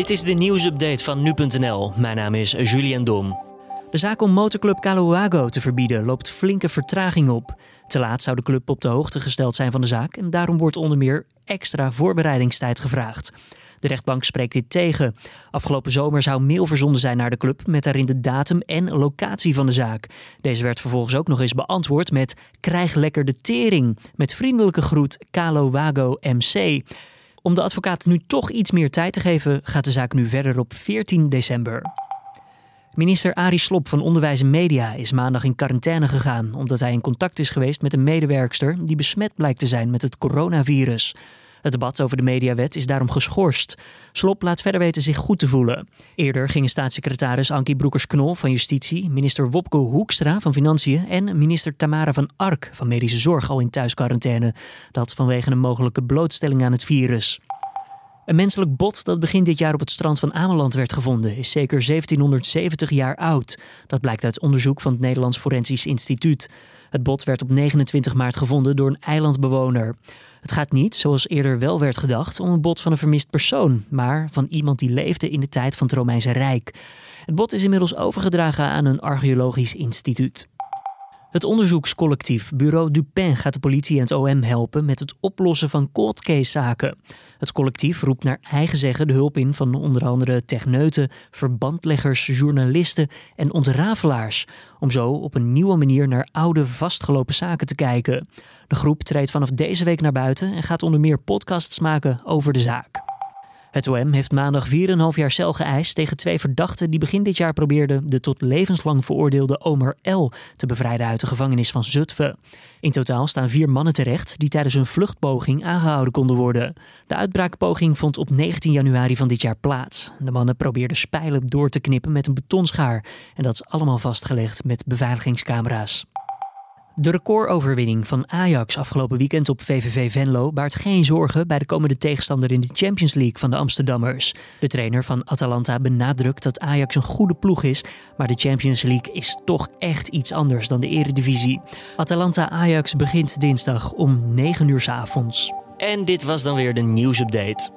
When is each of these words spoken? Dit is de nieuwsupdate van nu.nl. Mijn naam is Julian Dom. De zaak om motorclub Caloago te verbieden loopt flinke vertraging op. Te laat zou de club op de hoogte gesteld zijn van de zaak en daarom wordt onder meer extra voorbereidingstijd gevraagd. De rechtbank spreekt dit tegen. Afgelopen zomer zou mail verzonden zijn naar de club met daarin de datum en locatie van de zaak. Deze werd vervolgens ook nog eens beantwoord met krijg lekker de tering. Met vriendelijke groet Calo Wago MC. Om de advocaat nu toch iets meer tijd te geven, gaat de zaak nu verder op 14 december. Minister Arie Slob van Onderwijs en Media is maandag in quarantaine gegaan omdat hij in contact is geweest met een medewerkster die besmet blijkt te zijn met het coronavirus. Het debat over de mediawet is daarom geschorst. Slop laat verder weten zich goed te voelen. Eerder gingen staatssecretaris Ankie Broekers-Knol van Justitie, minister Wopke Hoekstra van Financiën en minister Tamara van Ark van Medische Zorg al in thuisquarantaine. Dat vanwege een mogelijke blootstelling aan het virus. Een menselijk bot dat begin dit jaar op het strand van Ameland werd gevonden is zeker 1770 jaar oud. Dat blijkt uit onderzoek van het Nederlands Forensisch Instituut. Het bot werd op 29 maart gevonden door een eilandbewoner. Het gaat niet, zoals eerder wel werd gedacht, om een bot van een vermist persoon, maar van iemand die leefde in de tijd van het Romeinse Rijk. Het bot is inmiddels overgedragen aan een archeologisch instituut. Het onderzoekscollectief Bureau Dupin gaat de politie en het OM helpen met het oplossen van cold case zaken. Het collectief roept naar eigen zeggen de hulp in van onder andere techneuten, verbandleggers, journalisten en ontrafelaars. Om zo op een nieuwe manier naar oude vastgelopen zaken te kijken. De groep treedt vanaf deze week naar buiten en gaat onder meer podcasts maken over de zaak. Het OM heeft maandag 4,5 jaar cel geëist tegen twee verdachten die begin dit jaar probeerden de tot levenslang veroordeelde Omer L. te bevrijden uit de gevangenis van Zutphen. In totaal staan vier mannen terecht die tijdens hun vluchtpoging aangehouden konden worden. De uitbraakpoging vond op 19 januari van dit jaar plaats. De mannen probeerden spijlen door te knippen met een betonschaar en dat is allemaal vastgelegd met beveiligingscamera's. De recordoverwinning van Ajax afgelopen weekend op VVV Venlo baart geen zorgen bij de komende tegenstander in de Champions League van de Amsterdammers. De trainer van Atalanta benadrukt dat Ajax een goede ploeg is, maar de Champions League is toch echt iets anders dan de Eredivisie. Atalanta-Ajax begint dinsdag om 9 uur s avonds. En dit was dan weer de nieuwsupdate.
Dit 0.00 0.10
is 0.10 0.22
de 0.22 0.32
nieuwsupdate 0.32 1.04
van 1.04 1.22
nu.nl. 1.22 1.92
Mijn 1.96 2.16
naam 2.16 2.34
is 2.34 2.50
Julian 2.50 3.04
Dom. 3.04 3.38
De 3.90 3.98
zaak 3.98 4.22
om 4.22 4.30
motorclub 4.30 4.80
Caloago 4.80 5.48
te 5.48 5.60
verbieden 5.60 6.04
loopt 6.04 6.30
flinke 6.30 6.68
vertraging 6.68 7.28
op. 7.28 7.54
Te 7.86 7.98
laat 7.98 8.22
zou 8.22 8.36
de 8.36 8.42
club 8.42 8.68
op 8.68 8.80
de 8.80 8.88
hoogte 8.88 9.20
gesteld 9.20 9.54
zijn 9.54 9.72
van 9.72 9.80
de 9.80 9.86
zaak 9.86 10.16
en 10.16 10.30
daarom 10.30 10.58
wordt 10.58 10.76
onder 10.76 10.98
meer 10.98 11.26
extra 11.44 11.92
voorbereidingstijd 11.92 12.80
gevraagd. 12.80 13.32
De 13.80 13.88
rechtbank 13.88 14.24
spreekt 14.24 14.52
dit 14.52 14.70
tegen. 14.70 15.16
Afgelopen 15.50 15.92
zomer 15.92 16.22
zou 16.22 16.40
mail 16.40 16.66
verzonden 16.66 17.00
zijn 17.00 17.16
naar 17.16 17.30
de 17.30 17.36
club 17.36 17.66
met 17.66 17.82
daarin 17.82 18.06
de 18.06 18.20
datum 18.20 18.60
en 18.60 18.90
locatie 18.90 19.54
van 19.54 19.66
de 19.66 19.72
zaak. 19.72 20.06
Deze 20.40 20.62
werd 20.62 20.80
vervolgens 20.80 21.14
ook 21.14 21.28
nog 21.28 21.40
eens 21.40 21.54
beantwoord 21.54 22.12
met 22.12 22.34
krijg 22.60 22.94
lekker 22.94 23.24
de 23.24 23.36
tering. 23.36 23.98
Met 24.14 24.34
vriendelijke 24.34 24.82
groet 24.82 25.18
Calo 25.30 25.70
Wago 25.70 26.16
MC. 26.20 26.82
Om 27.42 27.54
de 27.54 27.62
advocaat 27.62 28.06
nu 28.06 28.20
toch 28.26 28.50
iets 28.50 28.70
meer 28.70 28.90
tijd 28.90 29.12
te 29.12 29.20
geven, 29.20 29.60
gaat 29.62 29.84
de 29.84 29.90
zaak 29.90 30.12
nu 30.12 30.28
verder 30.28 30.58
op 30.58 30.74
14 30.74 31.28
december. 31.28 31.82
Minister 32.92 33.34
Arie 33.34 33.58
Slob 33.58 33.88
van 33.88 34.00
Onderwijs 34.00 34.40
en 34.40 34.50
Media 34.50 34.92
is 34.92 35.12
maandag 35.12 35.44
in 35.44 35.54
quarantaine 35.54 36.08
gegaan 36.08 36.54
omdat 36.54 36.80
hij 36.80 36.92
in 36.92 37.00
contact 37.00 37.38
is 37.38 37.50
geweest 37.50 37.82
met 37.82 37.92
een 37.92 38.02
medewerkster 38.02 38.76
die 38.86 38.96
besmet 38.96 39.34
blijkt 39.34 39.58
te 39.58 39.66
zijn 39.66 39.90
met 39.90 40.02
het 40.02 40.18
coronavirus. 40.18 41.14
Het 41.62 41.72
debat 41.72 42.00
over 42.00 42.16
de 42.16 42.22
mediawet 42.22 42.76
is 42.76 42.86
daarom 42.86 43.10
geschorst. 43.10 43.74
Slop 44.12 44.42
laat 44.42 44.62
verder 44.62 44.80
weten 44.80 45.02
zich 45.02 45.16
goed 45.16 45.38
te 45.38 45.48
voelen. 45.48 45.88
Eerder 46.14 46.48
gingen 46.48 46.68
staatssecretaris 46.68 47.50
Ankie 47.50 47.76
Broekers-Knol 47.76 48.34
van 48.34 48.50
Justitie, 48.50 49.10
minister 49.10 49.50
Wopke 49.50 49.76
Hoekstra 49.76 50.40
van 50.40 50.52
Financiën 50.52 51.08
en 51.08 51.38
minister 51.38 51.76
Tamara 51.76 52.12
van 52.12 52.28
Ark 52.36 52.70
van 52.72 52.88
Medische 52.88 53.18
Zorg 53.18 53.50
al 53.50 53.60
in 53.60 53.70
thuisquarantaine. 53.70 54.54
Dat 54.90 55.14
vanwege 55.14 55.50
een 55.50 55.58
mogelijke 55.58 56.02
blootstelling 56.02 56.62
aan 56.62 56.72
het 56.72 56.84
virus. 56.84 57.40
Een 58.30 58.36
menselijk 58.36 58.76
bot 58.76 59.04
dat 59.04 59.20
begin 59.20 59.44
dit 59.44 59.58
jaar 59.58 59.74
op 59.74 59.80
het 59.80 59.90
strand 59.90 60.18
van 60.18 60.34
Ameland 60.34 60.74
werd 60.74 60.92
gevonden 60.92 61.36
is 61.36 61.50
zeker 61.50 61.86
1770 61.86 62.90
jaar 62.90 63.16
oud. 63.16 63.58
Dat 63.86 64.00
blijkt 64.00 64.24
uit 64.24 64.40
onderzoek 64.40 64.80
van 64.80 64.92
het 64.92 65.00
Nederlands 65.00 65.38
Forensisch 65.38 65.86
Instituut. 65.86 66.50
Het 66.90 67.02
bot 67.02 67.24
werd 67.24 67.42
op 67.42 67.50
29 67.50 68.14
maart 68.14 68.36
gevonden 68.36 68.76
door 68.76 68.88
een 68.88 69.00
eilandbewoner. 69.00 69.94
Het 70.40 70.52
gaat 70.52 70.72
niet, 70.72 70.94
zoals 70.94 71.28
eerder 71.28 71.58
wel 71.58 71.78
werd 71.78 71.96
gedacht, 71.96 72.40
om 72.40 72.50
een 72.50 72.60
bot 72.60 72.80
van 72.80 72.92
een 72.92 72.98
vermist 72.98 73.30
persoon, 73.30 73.84
maar 73.88 74.28
van 74.32 74.46
iemand 74.48 74.78
die 74.78 74.90
leefde 74.90 75.30
in 75.30 75.40
de 75.40 75.48
tijd 75.48 75.76
van 75.76 75.86
het 75.86 75.96
Romeinse 75.96 76.32
Rijk. 76.32 76.74
Het 77.24 77.34
bot 77.34 77.52
is 77.52 77.62
inmiddels 77.62 77.96
overgedragen 77.96 78.64
aan 78.64 78.84
een 78.84 79.00
archeologisch 79.00 79.74
instituut. 79.74 80.48
Het 81.30 81.44
onderzoekscollectief 81.44 82.52
Bureau 82.54 82.90
Dupin 82.90 83.36
gaat 83.36 83.52
de 83.52 83.60
politie 83.60 83.96
en 83.96 84.02
het 84.02 84.12
OM 84.12 84.42
helpen 84.42 84.84
met 84.84 84.98
het 84.98 85.14
oplossen 85.20 85.70
van 85.70 85.92
cold 85.92 86.22
case 86.22 86.50
zaken. 86.50 86.98
Het 87.38 87.52
collectief 87.52 88.02
roept 88.02 88.24
naar 88.24 88.38
eigen 88.50 88.78
zeggen 88.78 89.06
de 89.06 89.12
hulp 89.12 89.36
in 89.36 89.54
van 89.54 89.74
onder 89.74 90.06
andere 90.06 90.44
techneuten, 90.44 91.08
verbandleggers, 91.30 92.26
journalisten 92.26 93.08
en 93.36 93.52
ontrafelaars. 93.52 94.46
Om 94.78 94.90
zo 94.90 95.10
op 95.10 95.34
een 95.34 95.52
nieuwe 95.52 95.76
manier 95.76 96.08
naar 96.08 96.28
oude 96.32 96.66
vastgelopen 96.66 97.34
zaken 97.34 97.66
te 97.66 97.74
kijken. 97.74 98.28
De 98.66 98.74
groep 98.74 99.02
treedt 99.02 99.30
vanaf 99.30 99.50
deze 99.50 99.84
week 99.84 100.00
naar 100.00 100.12
buiten 100.12 100.52
en 100.52 100.62
gaat 100.62 100.82
onder 100.82 101.00
meer 101.00 101.18
podcasts 101.18 101.78
maken 101.78 102.20
over 102.24 102.52
de 102.52 102.60
zaak. 102.60 103.09
Het 103.70 103.88
OM 103.88 104.12
heeft 104.12 104.32
maandag 104.32 104.68
4,5 104.68 104.72
jaar 105.14 105.30
cel 105.30 105.52
geëist 105.52 105.94
tegen 105.94 106.16
twee 106.16 106.40
verdachten 106.40 106.90
die 106.90 107.00
begin 107.00 107.22
dit 107.22 107.36
jaar 107.36 107.52
probeerden 107.52 108.10
de 108.10 108.20
tot 108.20 108.40
levenslang 108.40 109.04
veroordeelde 109.04 109.60
Omer 109.60 109.96
L. 110.02 110.30
te 110.56 110.66
bevrijden 110.66 111.06
uit 111.06 111.20
de 111.20 111.26
gevangenis 111.26 111.70
van 111.70 111.84
Zutphen. 111.84 112.38
In 112.80 112.90
totaal 112.90 113.26
staan 113.26 113.48
vier 113.48 113.68
mannen 113.68 113.92
terecht 113.92 114.38
die 114.38 114.48
tijdens 114.48 114.74
hun 114.74 114.86
vluchtpoging 114.86 115.64
aangehouden 115.64 116.12
konden 116.12 116.36
worden. 116.36 116.74
De 117.06 117.14
uitbraakpoging 117.14 117.98
vond 117.98 118.18
op 118.18 118.30
19 118.30 118.72
januari 118.72 119.16
van 119.16 119.28
dit 119.28 119.42
jaar 119.42 119.56
plaats. 119.56 120.12
De 120.18 120.30
mannen 120.30 120.56
probeerden 120.56 120.96
spijlen 120.96 121.46
door 121.46 121.68
te 121.68 121.80
knippen 121.80 122.12
met 122.12 122.26
een 122.26 122.34
betonschaar 122.34 123.04
en 123.34 123.42
dat 123.42 123.52
is 123.52 123.64
allemaal 123.64 123.98
vastgelegd 123.98 124.64
met 124.64 124.84
beveiligingscamera's. 124.86 126.04
De 126.94 127.10
recordoverwinning 127.10 128.06
van 128.06 128.30
Ajax 128.30 128.78
afgelopen 128.78 129.18
weekend 129.18 129.48
op 129.48 129.62
VVV 129.62 130.12
Venlo 130.12 130.52
baart 130.52 130.74
geen 130.74 131.04
zorgen 131.04 131.46
bij 131.46 131.58
de 131.58 131.66
komende 131.66 131.96
tegenstander 131.96 132.52
in 132.52 132.60
de 132.60 132.70
Champions 132.72 133.14
League 133.14 133.38
van 133.38 133.50
de 133.50 133.56
Amsterdammers. 133.56 134.34
De 134.60 134.66
trainer 134.66 135.04
van 135.04 135.28
Atalanta 135.28 135.78
benadrukt 135.78 136.42
dat 136.42 136.60
Ajax 136.60 136.94
een 136.94 137.02
goede 137.02 137.34
ploeg 137.34 137.62
is, 137.62 137.84
maar 138.16 138.26
de 138.26 138.38
Champions 138.38 138.82
League 138.82 139.14
is 139.14 139.40
toch 139.44 139.68
echt 139.78 140.08
iets 140.08 140.32
anders 140.32 140.68
dan 140.68 140.80
de 140.80 140.88
Eredivisie. 140.88 141.60
Atalanta-Ajax 141.96 142.94
begint 142.94 143.40
dinsdag 143.40 143.92
om 143.92 144.34
9 144.34 144.68
uur 144.68 144.80
s 144.80 144.88
avonds. 144.88 145.52
En 145.76 146.04
dit 146.04 146.22
was 146.22 146.42
dan 146.42 146.54
weer 146.54 146.74
de 146.74 146.82
nieuwsupdate. 146.82 147.70